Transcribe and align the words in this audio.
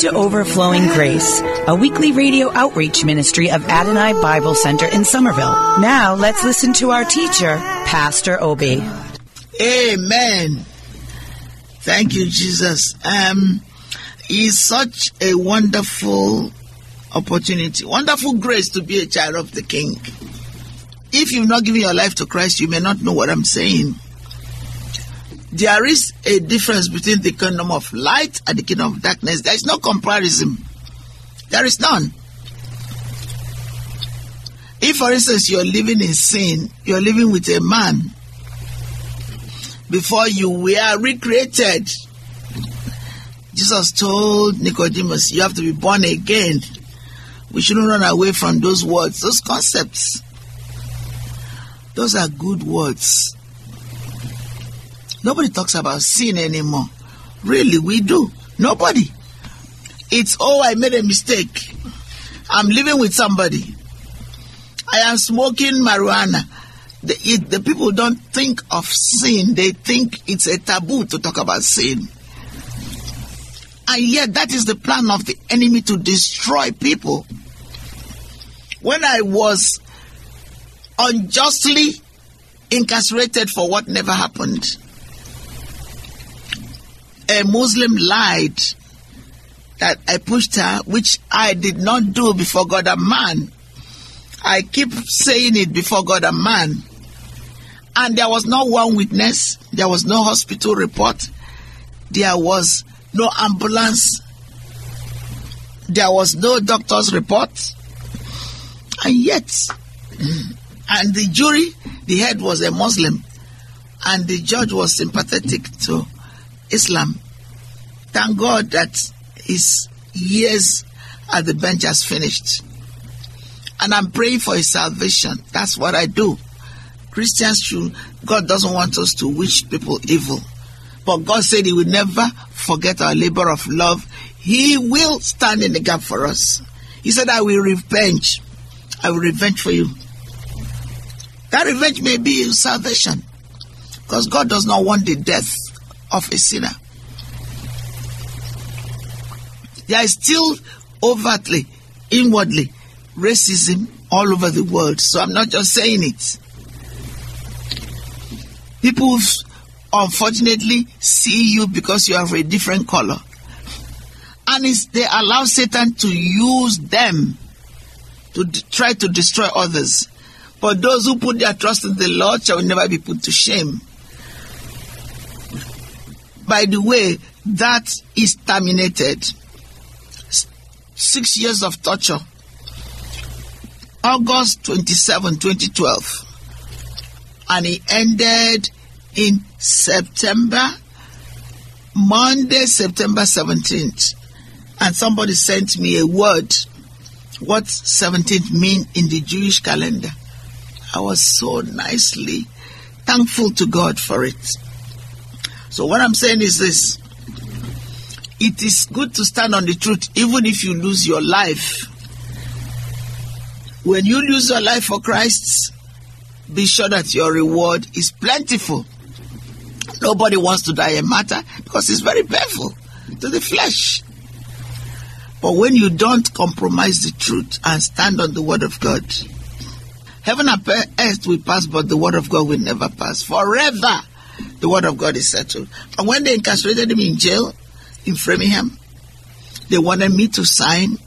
to 0.00 0.10
Overflowing 0.12 0.86
Grace, 0.86 1.42
a 1.66 1.74
weekly 1.74 2.12
radio 2.12 2.50
outreach 2.52 3.04
ministry 3.04 3.50
of 3.50 3.62
Adonai 3.68 4.14
Bible 4.14 4.54
Center 4.54 4.86
in 4.86 5.04
Somerville. 5.04 5.52
Now 5.78 6.14
let's 6.14 6.42
listen 6.42 6.72
to 6.74 6.90
our 6.90 7.04
teacher, 7.04 7.56
Pastor 7.84 8.40
Obi. 8.40 8.82
Amen. 9.60 10.64
Thank 11.80 12.14
you, 12.14 12.30
Jesus. 12.30 12.94
Um, 13.04 13.60
it's 14.30 14.58
such 14.58 15.10
a 15.20 15.34
wonderful 15.34 16.50
opportunity, 17.14 17.84
wonderful 17.84 18.34
grace 18.34 18.70
to 18.70 18.80
be 18.80 19.00
a 19.00 19.06
child 19.06 19.34
of 19.34 19.52
the 19.52 19.62
King. 19.62 19.96
If 21.12 21.32
you've 21.32 21.48
not 21.48 21.64
given 21.64 21.82
your 21.82 21.92
life 21.94 22.14
to 22.16 22.26
Christ, 22.26 22.60
you 22.60 22.68
may 22.68 22.80
not 22.80 23.02
know 23.02 23.12
what 23.12 23.28
I'm 23.28 23.44
saying. 23.44 23.96
There 25.52 25.84
is 25.84 26.12
a 26.24 26.38
difference 26.38 26.88
between 26.88 27.22
the 27.22 27.32
kingdom 27.32 27.70
of 27.72 27.92
light 27.92 28.40
and 28.46 28.58
the 28.58 28.62
kingdom 28.62 28.94
of 28.94 29.02
darkness. 29.02 29.42
There 29.42 29.54
is 29.54 29.66
no 29.66 29.78
comparison. 29.78 30.58
There 31.48 31.64
is 31.64 31.80
none. 31.80 32.12
If, 34.80 34.96
for 34.96 35.12
instance, 35.12 35.50
you're 35.50 35.64
living 35.64 36.00
in 36.00 36.14
sin, 36.14 36.70
you're 36.84 37.00
living 37.02 37.32
with 37.32 37.48
a 37.48 37.60
man, 37.60 38.00
before 39.90 40.28
you 40.28 40.50
were 40.50 40.98
recreated, 41.00 41.90
Jesus 43.52 43.92
told 43.92 44.60
Nicodemus, 44.60 45.32
you 45.32 45.42
have 45.42 45.54
to 45.54 45.62
be 45.62 45.72
born 45.72 46.04
again. 46.04 46.60
We 47.52 47.60
shouldn't 47.60 47.88
run 47.88 48.04
away 48.04 48.30
from 48.30 48.60
those 48.60 48.84
words, 48.84 49.20
those 49.20 49.40
concepts. 49.40 50.22
Those 51.94 52.14
are 52.14 52.28
good 52.28 52.62
words. 52.62 53.36
Nobody 55.22 55.48
talks 55.50 55.74
about 55.74 56.02
sin 56.02 56.38
anymore. 56.38 56.86
Really, 57.44 57.78
we 57.78 58.00
do. 58.00 58.30
Nobody. 58.58 59.10
It's, 60.10 60.36
oh, 60.40 60.62
I 60.62 60.74
made 60.74 60.94
a 60.94 61.02
mistake. 61.02 61.74
I'm 62.50 62.68
living 62.68 62.98
with 62.98 63.14
somebody. 63.14 63.62
I 64.92 65.00
am 65.10 65.18
smoking 65.18 65.74
marijuana. 65.74 66.42
The, 67.02 67.14
it, 67.20 67.48
the 67.48 67.60
people 67.60 67.92
don't 67.92 68.16
think 68.16 68.60
of 68.70 68.84
sin, 68.86 69.54
they 69.54 69.70
think 69.70 70.28
it's 70.28 70.46
a 70.46 70.58
taboo 70.58 71.04
to 71.06 71.18
talk 71.18 71.38
about 71.38 71.62
sin. 71.62 72.08
And 73.88 74.02
yet, 74.02 74.34
that 74.34 74.52
is 74.52 74.66
the 74.66 74.74
plan 74.74 75.10
of 75.10 75.24
the 75.24 75.36
enemy 75.48 75.80
to 75.82 75.96
destroy 75.96 76.72
people. 76.72 77.26
When 78.82 79.04
I 79.04 79.22
was 79.22 79.80
unjustly 80.98 81.92
incarcerated 82.70 83.50
for 83.50 83.68
what 83.68 83.88
never 83.88 84.12
happened, 84.12 84.64
a 87.30 87.44
Muslim 87.44 87.96
lied 87.96 88.58
that 89.78 89.98
I 90.06 90.18
pushed 90.18 90.56
her, 90.56 90.80
which 90.84 91.18
I 91.30 91.54
did 91.54 91.78
not 91.78 92.12
do 92.12 92.34
before 92.34 92.66
God 92.66 92.86
and 92.86 93.00
man. 93.00 93.52
I 94.44 94.62
keep 94.62 94.92
saying 94.92 95.56
it 95.56 95.72
before 95.72 96.04
God 96.04 96.24
and 96.24 96.42
man. 96.42 96.74
And 97.96 98.16
there 98.16 98.28
was 98.28 98.46
no 98.46 98.64
one 98.64 98.96
witness, 98.96 99.56
there 99.72 99.88
was 99.88 100.04
no 100.04 100.22
hospital 100.22 100.74
report, 100.74 101.28
there 102.10 102.36
was 102.36 102.84
no 103.12 103.28
ambulance, 103.38 104.20
there 105.88 106.10
was 106.10 106.36
no 106.36 106.60
doctor's 106.60 107.12
report. 107.12 107.50
And 109.04 109.14
yet, 109.14 109.50
and 110.90 111.14
the 111.14 111.26
jury, 111.30 111.70
the 112.06 112.18
head 112.18 112.40
was 112.40 112.60
a 112.62 112.70
Muslim, 112.70 113.24
and 114.06 114.26
the 114.26 114.38
judge 114.38 114.72
was 114.72 114.96
sympathetic 114.96 115.62
to 115.82 116.06
Islam. 116.70 117.18
Thank 118.08 118.38
God 118.38 118.70
that 118.72 119.12
his 119.36 119.88
years 120.12 120.84
at 121.32 121.46
the 121.46 121.54
bench 121.54 121.84
has 121.84 122.04
finished. 122.04 122.62
And 123.80 123.94
I'm 123.94 124.10
praying 124.10 124.40
for 124.40 124.54
his 124.54 124.70
salvation. 124.70 125.42
That's 125.52 125.78
what 125.78 125.94
I 125.94 126.06
do. 126.06 126.36
Christians 127.10 127.58
should, 127.58 127.94
God 128.24 128.46
doesn't 128.46 128.72
want 128.72 128.98
us 128.98 129.14
to 129.14 129.28
wish 129.28 129.68
people 129.68 129.98
evil. 130.08 130.38
But 131.04 131.18
God 131.18 131.42
said 131.42 131.66
He 131.66 131.72
will 131.72 131.86
never 131.86 132.26
forget 132.50 133.00
our 133.00 133.14
labor 133.14 133.48
of 133.48 133.66
love. 133.66 134.04
He 134.38 134.78
will 134.78 135.20
stand 135.20 135.62
in 135.62 135.72
the 135.72 135.80
gap 135.80 136.00
for 136.00 136.26
us. 136.26 136.62
He 137.02 137.10
said, 137.10 137.28
I 137.28 137.40
will 137.40 137.60
revenge. 137.60 138.40
I 139.02 139.10
will 139.10 139.18
revenge 139.18 139.60
for 139.60 139.70
you. 139.70 139.88
That 141.50 141.66
revenge 141.66 142.02
may 142.02 142.18
be 142.18 142.50
salvation. 142.52 143.22
Because 144.02 144.26
God 144.26 144.48
does 144.48 144.66
not 144.66 144.84
want 144.84 145.06
the 145.06 145.16
death 145.16 145.54
of 146.12 146.28
a 146.32 146.38
sinner. 146.38 146.70
There 149.86 150.04
is 150.04 150.12
still 150.12 150.56
overtly, 151.02 151.66
inwardly, 152.10 152.72
racism 153.16 153.88
all 154.10 154.32
over 154.32 154.50
the 154.50 154.62
world. 154.62 155.00
So 155.00 155.20
I'm 155.20 155.32
not 155.32 155.48
just 155.48 155.72
saying 155.72 156.02
it. 156.02 156.38
People 158.82 159.18
unfortunately 159.92 160.86
see 161.00 161.52
you 161.54 161.66
because 161.66 162.08
you 162.08 162.16
have 162.16 162.32
a 162.32 162.42
different 162.42 162.86
color. 162.88 163.16
And 164.46 164.64
they 164.92 165.04
allow 165.12 165.44
Satan 165.44 165.94
to 165.94 166.08
use 166.08 166.78
them 166.78 167.36
to 168.34 168.44
d- 168.44 168.62
try 168.70 168.92
to 168.94 169.08
destroy 169.08 169.46
others. 169.54 170.08
But 170.60 170.82
those 170.82 171.06
who 171.06 171.18
put 171.18 171.38
their 171.38 171.54
trust 171.54 171.84
in 171.84 171.94
the 171.94 172.08
Lord 172.08 172.42
shall 172.42 172.62
never 172.62 172.88
be 172.88 172.98
put 172.98 173.22
to 173.24 173.32
shame. 173.32 173.80
By 176.50 176.66
the 176.66 176.82
way, 176.82 177.16
that 177.46 177.88
is 178.14 178.36
terminated. 178.46 179.24
Six 180.94 181.38
years 181.38 181.62
of 181.62 181.80
torture. 181.80 182.18
August 184.04 184.64
27, 184.64 185.38
2012 185.38 186.26
and 187.50 187.66
it 187.66 187.82
ended 187.92 188.70
in 189.16 189.40
September, 189.58 190.68
Monday, 191.94 192.64
September 192.66 193.22
17th. 193.22 194.14
And 194.80 194.94
somebody 194.94 195.32
sent 195.34 195.76
me 195.76 195.98
a 195.98 196.06
word. 196.06 196.54
What 197.40 197.64
17th 197.64 198.52
mean 198.52 198.86
in 198.94 199.08
the 199.08 199.20
Jewish 199.20 199.58
calendar? 199.60 200.10
I 200.94 201.00
was 201.00 201.20
so 201.20 201.60
nicely 201.60 202.42
thankful 203.04 203.50
to 203.54 203.66
God 203.66 203.98
for 203.98 204.24
it. 204.24 204.56
So 205.70 205.86
what 205.86 206.00
I'm 206.00 206.14
saying 206.14 206.42
is 206.42 206.58
this. 206.58 206.98
It 208.40 208.62
is 208.62 208.86
good 208.86 209.14
to 209.14 209.24
stand 209.24 209.54
on 209.54 209.66
the 209.66 209.74
truth 209.74 210.08
even 210.16 210.46
if 210.46 210.64
you 210.64 210.74
lose 210.74 211.06
your 211.06 211.22
life. 211.22 211.84
When 213.84 214.04
you 214.04 214.20
lose 214.20 214.50
your 214.50 214.60
life 214.60 214.84
for 214.84 215.00
Christ, 215.00 215.72
be 216.52 216.66
sure 216.66 216.88
that 216.88 217.14
your 217.14 217.32
reward 217.32 217.86
is 217.96 218.10
plentiful. 218.12 218.84
Nobody 220.02 220.36
wants 220.36 220.62
to 220.64 220.72
die 220.72 220.90
a 220.90 221.02
martyr 221.02 221.42
because 221.62 221.88
it's 221.90 222.00
very 222.00 222.22
painful 222.24 222.74
to 223.20 223.28
the 223.28 223.40
flesh. 223.40 224.02
But 225.40 225.56
when 225.56 225.74
you 225.74 225.90
don't 225.90 226.32
compromise 226.34 227.02
the 227.02 227.12
truth 227.18 227.58
and 227.64 227.82
stand 227.82 228.20
on 228.20 228.34
the 228.34 228.42
word 228.42 228.62
of 228.62 228.80
God, 228.80 229.04
heaven 230.22 230.48
and 230.48 230.68
earth 230.68 231.26
will 231.26 231.38
pass, 231.38 231.66
but 231.66 231.88
the 231.88 231.96
word 231.96 232.14
of 232.14 232.28
God 232.28 232.48
will 232.48 232.58
never 232.58 232.88
pass. 232.88 233.22
Forever, 233.22 234.00
the 234.60 234.68
word 234.68 234.84
of 234.84 234.96
God 234.96 235.16
is 235.16 235.28
settled. 235.28 235.68
And 235.98 236.06
when 236.06 236.24
they 236.24 236.34
incarcerated 236.34 236.90
him 236.90 237.00
in 237.00 237.16
jail 237.16 237.54
in 238.04 238.14
Framingham, 238.14 238.78
they 239.68 239.78
wanted 239.78 240.12
me 240.12 240.28
to 240.28 240.44
sign 240.44 240.98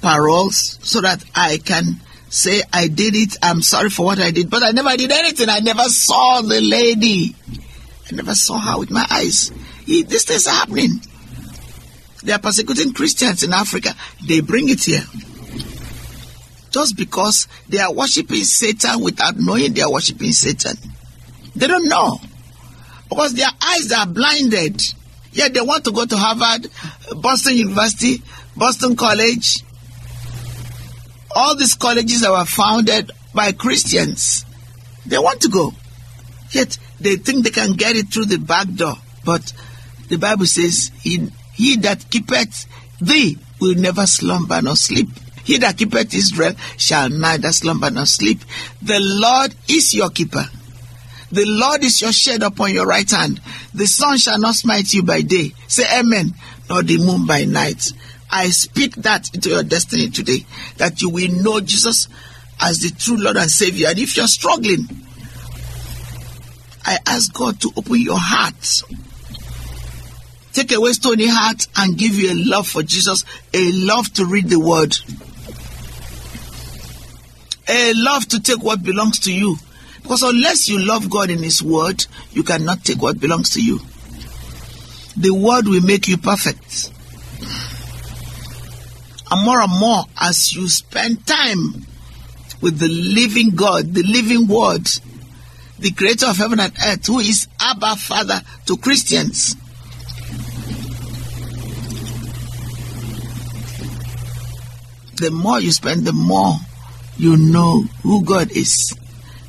paroles 0.00 0.78
so 0.82 1.00
that 1.00 1.24
I 1.34 1.58
can 1.58 2.00
say 2.28 2.62
I 2.72 2.88
did 2.88 3.14
it, 3.14 3.36
I'm 3.42 3.62
sorry 3.62 3.90
for 3.90 4.06
what 4.06 4.18
I 4.18 4.30
did, 4.30 4.50
but 4.50 4.62
I 4.62 4.72
never 4.72 4.96
did 4.96 5.12
anything. 5.12 5.48
I 5.48 5.60
never 5.60 5.84
saw 5.84 6.42
the 6.42 6.60
lady. 6.60 7.34
I 8.10 8.14
never 8.14 8.34
saw 8.34 8.58
her 8.58 8.78
with 8.78 8.90
my 8.90 9.06
eyes. 9.10 9.52
These 9.86 10.24
things 10.24 10.46
are 10.46 10.54
happening. 10.54 11.00
They 12.22 12.32
are 12.32 12.38
persecuting 12.38 12.92
Christians 12.92 13.42
in 13.42 13.52
Africa. 13.52 13.94
They 14.26 14.40
bring 14.40 14.68
it 14.68 14.82
here. 14.82 15.04
Just 16.70 16.96
because 16.96 17.46
they 17.68 17.78
are 17.78 17.92
worshiping 17.92 18.42
Satan 18.42 19.00
without 19.02 19.36
knowing 19.36 19.72
they 19.74 19.82
are 19.82 19.92
worshiping 19.92 20.32
Satan. 20.32 20.76
They 21.56 21.66
don't 21.66 21.88
know. 21.88 22.18
Because 23.08 23.34
their 23.34 23.50
eyes 23.60 23.92
are 23.92 24.06
blinded. 24.06 24.82
Yet 25.32 25.54
they 25.54 25.60
want 25.60 25.84
to 25.84 25.92
go 25.92 26.06
to 26.06 26.16
Harvard, 26.16 26.70
Boston 27.16 27.56
University, 27.56 28.22
Boston 28.56 28.96
College. 28.96 29.62
All 31.34 31.56
these 31.56 31.74
colleges 31.74 32.20
that 32.20 32.30
were 32.30 32.44
founded 32.44 33.10
by 33.34 33.52
Christians. 33.52 34.44
They 35.06 35.18
want 35.18 35.40
to 35.42 35.48
go. 35.48 35.72
Yet 36.50 36.78
they 37.00 37.16
think 37.16 37.44
they 37.44 37.50
can 37.50 37.72
get 37.72 37.96
it 37.96 38.08
through 38.08 38.26
the 38.26 38.38
back 38.38 38.68
door. 38.68 38.94
But 39.24 39.52
the 40.08 40.16
Bible 40.16 40.46
says, 40.46 40.92
He, 41.00 41.28
he 41.52 41.76
that 41.78 42.08
keepeth 42.10 42.66
thee 43.00 43.38
will 43.60 43.74
never 43.74 44.06
slumber 44.06 44.62
nor 44.62 44.76
sleep. 44.76 45.08
He 45.44 45.58
that 45.58 45.76
keepeth 45.76 46.14
Israel 46.14 46.54
shall 46.76 47.10
neither 47.10 47.52
slumber 47.52 47.90
nor 47.90 48.06
sleep. 48.06 48.40
The 48.82 48.98
Lord 49.00 49.54
is 49.68 49.94
your 49.94 50.10
keeper. 50.10 50.48
The 51.34 51.44
Lord 51.46 51.82
is 51.82 52.00
your 52.00 52.12
shade 52.12 52.44
upon 52.44 52.72
your 52.72 52.86
right 52.86 53.10
hand. 53.10 53.40
The 53.74 53.86
sun 53.86 54.18
shall 54.18 54.38
not 54.38 54.54
smite 54.54 54.94
you 54.94 55.02
by 55.02 55.22
day. 55.22 55.52
Say 55.66 55.82
amen. 55.98 56.32
Nor 56.70 56.84
the 56.84 56.98
moon 56.98 57.26
by 57.26 57.44
night. 57.44 57.92
I 58.30 58.50
speak 58.50 58.94
that 58.96 59.34
into 59.34 59.48
your 59.48 59.64
destiny 59.64 60.10
today. 60.10 60.46
That 60.76 61.02
you 61.02 61.10
will 61.10 61.32
know 61.42 61.58
Jesus 61.58 62.08
as 62.60 62.78
the 62.78 62.90
true 62.90 63.16
Lord 63.16 63.36
and 63.36 63.50
Savior. 63.50 63.88
And 63.88 63.98
if 63.98 64.16
you're 64.16 64.28
struggling, 64.28 64.86
I 66.84 66.98
ask 67.04 67.34
God 67.34 67.60
to 67.62 67.72
open 67.76 68.00
your 68.00 68.20
heart. 68.20 68.84
Take 70.52 70.70
away 70.70 70.92
stony 70.92 71.26
heart 71.26 71.66
and 71.76 71.98
give 71.98 72.14
you 72.14 72.30
a 72.30 72.38
love 72.48 72.68
for 72.68 72.84
Jesus, 72.84 73.24
a 73.52 73.72
love 73.72 74.12
to 74.14 74.24
read 74.24 74.48
the 74.48 74.60
word, 74.60 74.96
a 77.66 77.92
love 77.96 78.28
to 78.28 78.40
take 78.40 78.62
what 78.62 78.84
belongs 78.84 79.18
to 79.18 79.32
you. 79.32 79.56
Because 80.04 80.22
unless 80.22 80.68
you 80.68 80.78
love 80.78 81.08
God 81.08 81.30
in 81.30 81.42
His 81.42 81.62
word, 81.62 82.04
you 82.32 82.42
cannot 82.42 82.84
take 82.84 83.00
what 83.00 83.18
belongs 83.18 83.50
to 83.54 83.64
you. 83.64 83.80
The 85.16 85.30
word 85.30 85.66
will 85.66 85.80
make 85.80 86.08
you 86.08 86.18
perfect. 86.18 86.92
And 89.30 89.44
more 89.46 89.60
and 89.60 89.72
more, 89.80 90.04
as 90.20 90.52
you 90.52 90.68
spend 90.68 91.26
time 91.26 91.86
with 92.60 92.78
the 92.78 92.88
living 92.88 93.56
God, 93.56 93.94
the 93.94 94.02
living 94.02 94.46
word, 94.46 94.86
the 95.78 95.90
creator 95.90 96.26
of 96.26 96.36
heaven 96.36 96.60
and 96.60 96.74
earth, 96.86 97.06
who 97.06 97.20
is 97.20 97.48
Abba 97.58 97.96
Father 97.96 98.42
to 98.66 98.76
Christians. 98.76 99.56
The 105.16 105.30
more 105.30 105.60
you 105.60 105.72
spend, 105.72 106.04
the 106.04 106.12
more 106.12 106.56
you 107.16 107.38
know 107.38 107.84
who 108.02 108.22
God 108.22 108.52
is. 108.52 108.94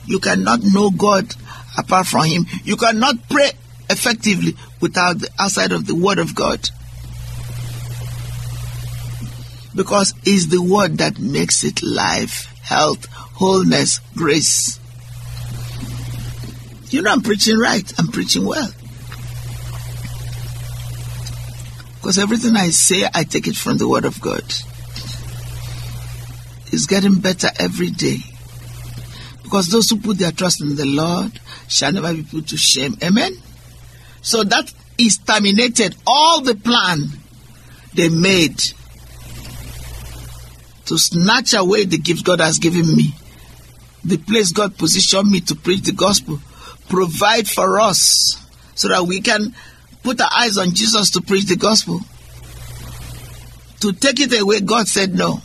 You 0.08 0.20
cannot 0.20 0.62
know 0.64 0.90
God 0.92 1.34
apart 1.78 2.08
from 2.08 2.26
Him. 2.26 2.46
You 2.64 2.78
cannot 2.78 3.30
pray 3.30 3.52
effectively 3.90 4.56
without 4.82 5.20
the 5.20 5.30
outside 5.40 5.72
of 5.72 5.86
the 5.86 5.96
Word 5.96 6.20
of 6.20 6.36
God. 6.36 6.70
Because 9.76 10.14
it's 10.24 10.48
the 10.48 10.62
Word 10.62 11.00
that 11.00 11.20
makes 11.20 11.64
it 11.64 11.84
life, 11.84 12.46
health, 12.62 13.06
wholeness, 13.06 14.00
grace. 14.16 14.80
You 16.90 17.02
know, 17.02 17.12
I'm 17.12 17.22
preaching 17.22 17.58
right. 17.58 17.92
I'm 18.00 18.08
preaching 18.08 18.46
well. 18.46 18.70
Because 21.96 22.20
everything 22.20 22.56
I 22.56 22.70
say, 22.70 23.08
I 23.14 23.24
take 23.24 23.48
it 23.48 23.56
from 23.56 23.78
the 23.78 23.88
Word 23.88 24.06
of 24.06 24.22
God. 24.22 24.44
It's 26.72 26.86
getting 26.86 27.16
better 27.16 27.50
every 27.60 27.90
day. 27.90 28.20
Because 29.46 29.68
those 29.68 29.88
who 29.92 29.98
put 29.98 30.18
their 30.18 30.32
trust 30.32 30.60
in 30.62 30.76
the 30.76 30.88
Lord 30.88 31.40
shall 31.68 31.92
never 31.92 32.12
be 32.16 32.24
put 32.24 32.48
to 32.48 32.58
shame. 32.58 32.98
Amen? 33.04 33.32
So 34.24 34.44
that 34.44 34.74
is 34.98 35.20
terminated 35.20 35.96
all 36.08 36.42
the 36.42 36.56
plan 36.56 37.04
they 37.94 38.10
made 38.10 38.60
to 40.86 40.98
snatch 40.98 41.54
away 41.54 41.86
the 41.86 42.00
gift 42.00 42.26
God 42.26 42.40
has 42.40 42.58
given 42.58 42.88
me, 42.88 43.14
the 44.04 44.18
place 44.18 44.52
God 44.52 44.80
positioned 44.80 45.30
me 45.30 45.42
to 45.42 45.56
preach 45.56 45.82
the 45.82 45.92
gospel, 45.94 46.40
provide 46.90 47.48
for 47.48 47.80
us 47.80 48.44
so 48.74 48.88
that 48.88 49.04
we 49.04 49.22
can 49.22 49.54
put 50.02 50.20
our 50.22 50.30
eyes 50.36 50.58
on 50.58 50.72
Jesus 50.72 51.12
to 51.12 51.22
preach 51.22 51.46
the 51.46 51.56
gospel. 51.56 52.00
To 53.82 53.94
take 53.94 54.20
it 54.22 54.42
away, 54.42 54.62
God 54.62 54.88
said, 54.88 55.14
No, 55.14 55.40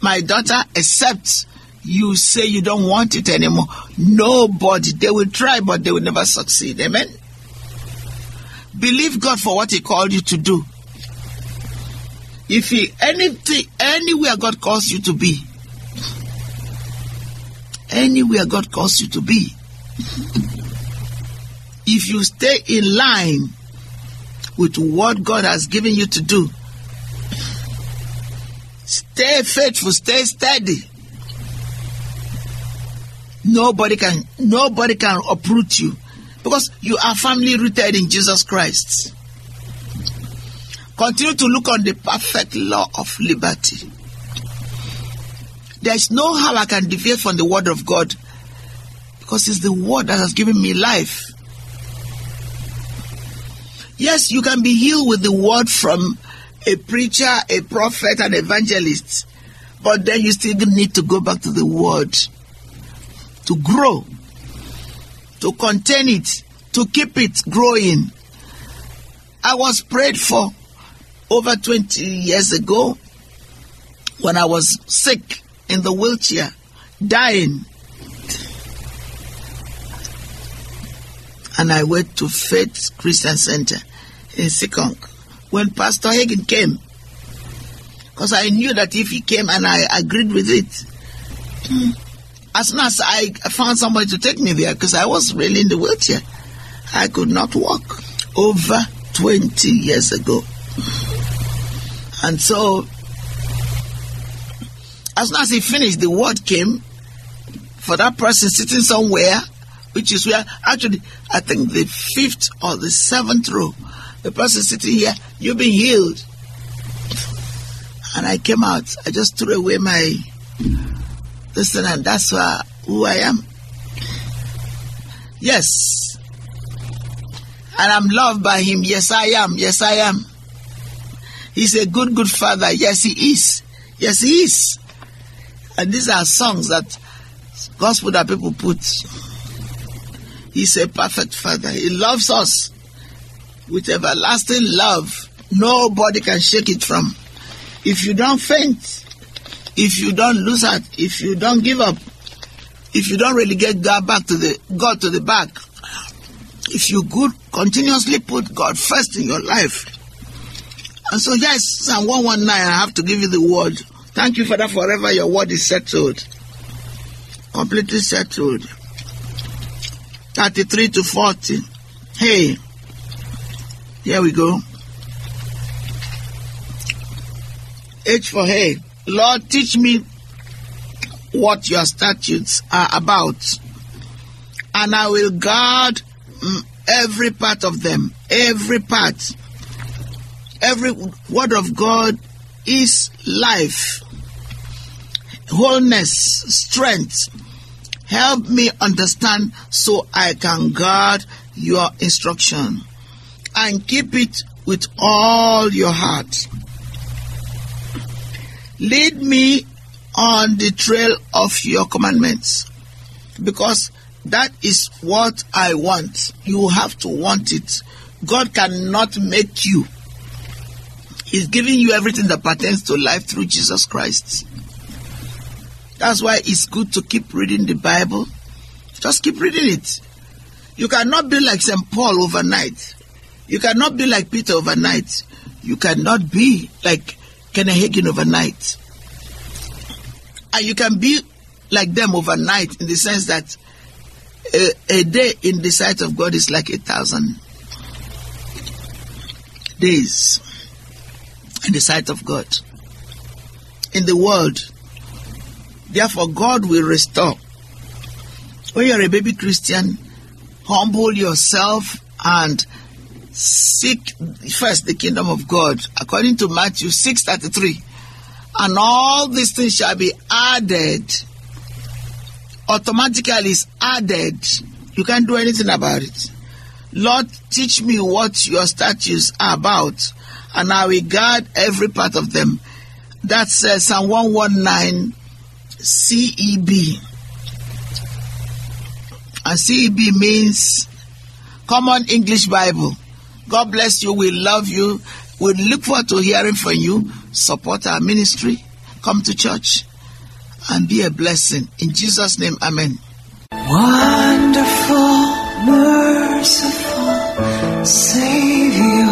my 0.00 0.20
daughter, 0.20 0.64
except 0.74 1.46
you 1.86 2.16
say 2.16 2.44
you 2.44 2.62
don't 2.62 2.88
want 2.88 3.14
it 3.14 3.28
anymore. 3.28 3.66
Nobody, 3.96 4.92
they 4.92 5.10
will 5.10 5.26
try, 5.26 5.60
but 5.60 5.84
they 5.84 5.92
will 5.92 6.02
never 6.02 6.24
succeed. 6.24 6.80
Amen. 6.80 7.08
Believe 8.78 9.20
God 9.20 9.40
for 9.40 9.54
what 9.54 9.70
He 9.70 9.80
called 9.80 10.12
you 10.12 10.20
to 10.22 10.36
do. 10.36 10.64
If 12.48 12.70
He 12.70 12.92
anything, 13.00 13.66
anywhere 13.78 14.36
God 14.36 14.60
calls 14.60 14.88
you 14.88 15.00
to 15.02 15.12
be, 15.12 15.42
anywhere 17.90 18.46
God 18.46 18.70
calls 18.72 19.00
you 19.00 19.08
to 19.10 19.20
be, 19.20 19.48
if 21.86 22.08
you 22.08 22.24
stay 22.24 22.58
in 22.66 22.96
line 22.96 23.48
with 24.58 24.76
what 24.76 25.22
God 25.22 25.44
has 25.44 25.68
given 25.68 25.94
you 25.94 26.06
to 26.06 26.22
do, 26.22 26.48
stay 28.84 29.42
faithful, 29.42 29.92
stay 29.92 30.24
steady 30.24 30.90
nobody 33.46 33.96
can 33.96 34.24
nobody 34.38 34.94
can 34.94 35.20
uproot 35.28 35.78
you 35.78 35.96
because 36.42 36.70
you 36.80 36.96
are 37.04 37.14
firmly 37.14 37.56
rooted 37.56 37.94
in 37.94 38.08
Jesus 38.08 38.42
Christ. 38.42 39.14
Continue 40.96 41.34
to 41.34 41.46
look 41.46 41.68
on 41.68 41.82
the 41.82 41.92
perfect 41.92 42.54
law 42.54 42.88
of 42.98 43.18
liberty. 43.20 43.90
There 45.82 45.94
is 45.94 46.10
no 46.10 46.34
how 46.34 46.54
I 46.54 46.64
can 46.64 46.84
deviate 46.84 47.18
from 47.18 47.36
the 47.36 47.44
word 47.44 47.68
of 47.68 47.84
God 47.84 48.14
because 49.20 49.48
it's 49.48 49.60
the 49.60 49.72
word 49.72 50.06
that 50.06 50.18
has 50.18 50.32
given 50.32 50.60
me 50.60 50.72
life. 50.72 51.32
Yes, 53.98 54.30
you 54.30 54.42
can 54.42 54.62
be 54.62 54.74
healed 54.74 55.08
with 55.08 55.22
the 55.22 55.32
word 55.32 55.68
from 55.68 56.18
a 56.66 56.76
preacher, 56.76 57.34
a 57.48 57.60
prophet, 57.62 58.20
an 58.20 58.34
evangelist, 58.34 59.26
but 59.82 60.04
then 60.04 60.20
you 60.20 60.32
still 60.32 60.54
need 60.66 60.94
to 60.94 61.02
go 61.02 61.20
back 61.20 61.40
to 61.42 61.50
the 61.50 61.64
word 61.64 62.16
to 63.46 63.56
grow, 63.56 64.04
to 65.40 65.52
contain 65.52 66.08
it, 66.08 66.42
to 66.72 66.86
keep 66.86 67.16
it 67.16 67.42
growing. 67.48 68.12
I 69.42 69.54
was 69.54 69.80
prayed 69.80 70.18
for 70.18 70.50
over 71.30 71.56
20 71.56 72.04
years 72.04 72.52
ago 72.52 72.96
when 74.20 74.36
I 74.36 74.44
was 74.44 74.78
sick 74.86 75.42
in 75.68 75.82
the 75.82 75.92
wheelchair, 75.92 76.50
dying. 77.04 77.60
And 81.58 81.72
I 81.72 81.84
went 81.84 82.16
to 82.18 82.28
Faith 82.28 82.90
Christian 82.98 83.36
Center 83.36 83.76
in 84.36 84.46
Seekonk 84.46 84.98
when 85.50 85.70
Pastor 85.70 86.08
Hagin 86.08 86.46
came. 86.46 86.78
Because 88.10 88.32
I 88.32 88.48
knew 88.48 88.74
that 88.74 88.94
if 88.94 89.08
he 89.08 89.20
came 89.20 89.48
and 89.48 89.66
I 89.66 89.86
agreed 89.98 90.32
with 90.32 90.48
it, 90.48 92.05
as 92.58 92.68
soon 92.68 92.80
as 92.80 93.00
I 93.04 93.30
found 93.50 93.78
somebody 93.78 94.06
to 94.06 94.18
take 94.18 94.38
me 94.38 94.54
there, 94.54 94.72
because 94.72 94.94
I 94.94 95.04
was 95.04 95.34
really 95.34 95.60
in 95.60 95.68
the 95.68 95.76
wheelchair, 95.76 96.20
I 96.94 97.08
could 97.08 97.28
not 97.28 97.54
walk 97.54 97.82
over 98.34 98.78
20 99.12 99.68
years 99.68 100.12
ago. 100.12 100.40
And 102.22 102.40
so, 102.40 102.86
as 105.18 105.28
soon 105.28 105.40
as 105.40 105.50
he 105.50 105.60
finished, 105.60 106.00
the 106.00 106.08
word 106.08 106.46
came 106.46 106.78
for 107.76 107.98
that 107.98 108.16
person 108.16 108.48
sitting 108.48 108.80
somewhere, 108.80 109.36
which 109.92 110.12
is 110.12 110.26
where 110.26 110.42
actually 110.66 111.02
I 111.30 111.40
think 111.40 111.72
the 111.72 111.84
fifth 111.84 112.48
or 112.62 112.76
the 112.76 112.90
seventh 112.90 113.50
row, 113.50 113.74
the 114.22 114.32
person 114.32 114.62
sitting 114.62 114.92
here, 114.92 115.12
you've 115.38 115.58
been 115.58 115.72
healed. 115.72 116.24
And 118.16 118.24
I 118.26 118.38
came 118.38 118.64
out, 118.64 118.96
I 119.04 119.10
just 119.10 119.36
threw 119.36 119.58
away 119.58 119.76
my 119.76 120.14
listen, 121.56 121.84
and 121.86 122.04
that's 122.04 122.30
who 122.86 123.04
I 123.04 123.14
am. 123.14 123.44
Yes. 125.40 126.16
And 127.78 127.92
I'm 127.92 128.06
loved 128.08 128.42
by 128.42 128.60
him. 128.60 128.82
Yes, 128.82 129.10
I 129.10 129.26
am. 129.26 129.54
Yes, 129.56 129.82
I 129.82 129.92
am. 129.94 130.24
He's 131.54 131.74
a 131.74 131.86
good, 131.86 132.14
good 132.14 132.30
father. 132.30 132.70
Yes, 132.72 133.02
he 133.02 133.32
is. 133.32 133.62
Yes, 133.98 134.20
he 134.20 134.42
is. 134.42 134.78
And 135.78 135.92
these 135.92 136.08
are 136.08 136.24
songs 136.24 136.68
that 136.68 136.98
gospel 137.78 138.10
that 138.12 138.28
people 138.28 138.52
put. 138.52 138.78
He's 140.52 140.76
a 140.76 140.88
perfect 140.88 141.34
father. 141.34 141.70
He 141.70 141.90
loves 141.90 142.30
us 142.30 142.70
with 143.70 143.88
everlasting 143.88 144.62
love. 144.62 145.28
Nobody 145.50 146.20
can 146.20 146.40
shake 146.40 146.68
it 146.70 146.82
from. 146.82 147.14
If 147.84 148.04
you 148.04 148.14
don't 148.14 148.40
faint, 148.40 149.05
if 149.76 149.98
you 149.98 150.12
don't 150.12 150.36
lose 150.36 150.62
heart, 150.62 150.82
if 150.98 151.20
you 151.20 151.36
don't 151.36 151.62
give 151.62 151.80
up, 151.80 151.96
if 152.94 153.08
you 153.08 153.18
don't 153.18 153.36
really 153.36 153.54
get 153.54 153.82
God 153.82 154.06
back 154.06 154.26
to 154.26 154.36
the 154.36 154.58
God 154.76 155.00
to 155.02 155.10
the 155.10 155.20
back, 155.20 155.50
if 156.70 156.90
you 156.90 157.02
could 157.04 157.32
continuously 157.52 158.20
put 158.20 158.54
God 158.54 158.78
first 158.78 159.18
in 159.18 159.26
your 159.26 159.42
life. 159.42 159.92
And 161.12 161.20
so 161.20 161.34
yes, 161.34 161.62
Psalm 161.84 162.06
119, 162.06 162.48
I 162.48 162.80
have 162.80 162.94
to 162.94 163.02
give 163.02 163.20
you 163.20 163.28
the 163.28 163.40
word. 163.40 163.78
Thank 164.14 164.38
you, 164.38 164.46
Father, 164.46 164.66
forever 164.68 165.12
your 165.12 165.26
word 165.26 165.50
is 165.50 165.66
settled. 165.66 166.26
Completely 167.52 167.98
settled. 167.98 168.62
33 170.34 170.88
to 170.88 171.02
40. 171.02 171.58
Hey, 172.16 172.56
here 174.04 174.22
we 174.22 174.32
go. 174.32 174.58
H 178.06 178.30
for 178.30 178.46
hey. 178.46 178.76
Lord, 179.06 179.48
teach 179.48 179.76
me 179.76 180.04
what 181.32 181.68
your 181.70 181.84
statutes 181.84 182.62
are 182.72 182.88
about, 182.92 183.58
and 184.74 184.94
I 184.94 185.08
will 185.08 185.30
guard 185.30 186.02
mm, 186.40 186.66
every 186.88 187.30
part 187.30 187.64
of 187.64 187.82
them. 187.82 188.12
Every 188.30 188.80
part. 188.80 189.30
Every 190.60 190.92
word 191.30 191.52
of 191.52 191.76
God 191.76 192.18
is 192.66 193.10
life, 193.26 194.02
wholeness, 195.50 196.10
strength. 196.10 197.28
Help 198.08 198.48
me 198.48 198.70
understand 198.80 199.52
so 199.70 200.06
I 200.14 200.34
can 200.34 200.70
guard 200.70 201.26
your 201.54 201.88
instruction 202.00 202.80
and 203.54 203.86
keep 203.86 204.14
it 204.14 204.42
with 204.64 204.86
all 204.98 205.70
your 205.70 205.92
heart. 205.92 206.48
Lead 208.78 209.20
me 209.22 209.66
on 210.16 210.56
the 210.56 210.70
trail 210.70 211.16
of 211.34 211.64
your 211.64 211.86
commandments 211.86 212.70
because 213.42 213.90
that 214.26 214.50
is 214.62 214.88
what 215.02 215.44
I 215.54 215.74
want. 215.74 216.32
You 216.44 216.68
have 216.68 216.96
to 216.98 217.08
want 217.08 217.52
it. 217.52 217.82
God 218.24 218.52
cannot 218.54 219.18
make 219.18 219.64
you. 219.64 219.84
He's 221.24 221.48
giving 221.48 221.78
you 221.78 221.92
everything 221.92 222.28
that 222.28 222.42
pertains 222.42 222.82
to 222.84 222.96
life 222.96 223.26
through 223.26 223.46
Jesus 223.46 223.86
Christ. 223.86 224.46
That's 225.98 226.22
why 226.22 226.36
it's 226.38 226.66
good 226.66 226.92
to 226.94 227.02
keep 227.02 227.32
reading 227.32 227.66
the 227.66 227.74
Bible. 227.74 228.26
Just 228.94 229.22
keep 229.22 229.40
reading 229.40 229.72
it. 229.72 230.00
You 230.76 230.88
cannot 230.88 231.28
be 231.28 231.40
like 231.40 231.62
St. 231.62 231.90
Paul 231.90 232.22
overnight. 232.22 232.94
You 233.48 233.58
cannot 233.58 233.96
be 233.96 234.06
like 234.06 234.30
Peter 234.30 234.54
overnight. 234.54 235.22
You 235.62 235.76
cannot 235.76 236.30
be 236.30 236.70
like 236.84 237.15
Hagin 237.64 238.06
overnight. 238.06 238.76
And 240.52 240.64
you 240.64 240.74
can 240.74 240.98
be 240.98 241.20
like 241.70 241.92
them 241.92 242.14
overnight 242.14 242.80
in 242.80 242.86
the 242.86 242.94
sense 242.94 243.26
that 243.26 243.56
a, 244.54 244.70
a 244.90 245.04
day 245.04 245.32
in 245.42 245.62
the 245.62 245.70
sight 245.70 246.00
of 246.00 246.16
God 246.16 246.34
is 246.34 246.50
like 246.50 246.70
a 246.70 246.78
thousand 246.78 247.40
days 249.78 250.40
in 251.66 251.72
the 251.72 251.80
sight 251.80 252.08
of 252.08 252.24
God. 252.24 252.46
In 253.92 254.06
the 254.06 254.16
world, 254.16 254.58
therefore, 255.90 256.28
God 256.28 256.68
will 256.68 256.86
restore. 256.86 257.34
When 258.74 258.86
you're 258.86 259.02
a 259.02 259.08
baby 259.08 259.32
Christian, 259.32 259.98
humble 260.64 261.12
yourself 261.12 261.98
and 262.24 262.64
seek 263.36 264.14
first 264.50 264.86
the 264.86 264.94
kingdom 264.94 265.28
of 265.28 265.46
God, 265.46 265.78
according 266.00 266.36
to 266.38 266.48
Matthew 266.48 266.88
6:33. 266.88 267.82
And 268.58 268.78
all 268.78 269.28
these 269.28 269.52
things 269.52 269.76
shall 269.76 269.94
be 269.94 270.12
added. 270.30 271.04
Automatically 272.68 273.50
is 273.50 273.66
added. 273.80 274.38
You 274.94 275.04
can't 275.04 275.26
do 275.26 275.36
anything 275.36 275.68
about 275.68 276.02
it. 276.02 276.30
Lord, 276.92 277.28
teach 277.50 277.82
me 277.82 278.00
what 278.00 278.46
your 278.46 278.66
statutes 278.66 279.30
are 279.38 279.54
about, 279.54 280.12
and 280.54 280.72
I 280.72 280.86
will 280.86 281.02
guard 281.02 281.46
every 281.54 281.88
part 281.88 282.16
of 282.16 282.32
them. 282.32 282.58
That's 283.22 283.64
uh, 283.64 283.78
Psalm 283.78 284.08
119 284.08 285.12
CEB. 285.78 287.00
And 289.44 289.58
CEB 289.58 290.18
means 290.18 290.88
Common 291.66 292.06
English 292.08 292.46
Bible. 292.46 292.96
God 293.48 293.70
bless 293.72 294.02
you. 294.02 294.12
We 294.12 294.30
love 294.30 294.68
you. 294.68 295.00
We 295.40 295.54
look 295.54 295.82
forward 295.82 296.08
to 296.08 296.18
hearing 296.18 296.54
from 296.54 296.72
you. 296.74 297.10
Support 297.32 297.86
our 297.86 298.00
ministry. 298.00 298.64
Come 299.02 299.22
to 299.22 299.34
church 299.34 299.84
and 300.70 300.88
be 300.88 301.02
a 301.02 301.10
blessing. 301.10 301.68
In 301.78 301.92
Jesus' 301.92 302.38
name, 302.38 302.56
Amen. 302.62 302.98
Wonderful, 303.52 305.26
merciful 305.64 306.96
Savior, 307.84 309.06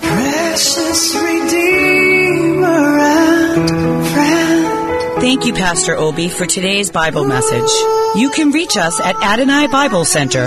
precious 0.00 1.14
Redeemer 1.14 2.98
and 2.98 4.06
friend. 4.08 5.20
Thank 5.20 5.46
you, 5.46 5.52
Pastor 5.54 5.96
Obi, 5.96 6.28
for 6.28 6.46
today's 6.46 6.90
Bible 6.90 7.24
message. 7.24 7.70
You 8.16 8.30
can 8.30 8.50
reach 8.50 8.76
us 8.76 9.00
at 9.00 9.16
Adonai 9.22 9.68
Bible 9.68 10.04
Center, 10.04 10.46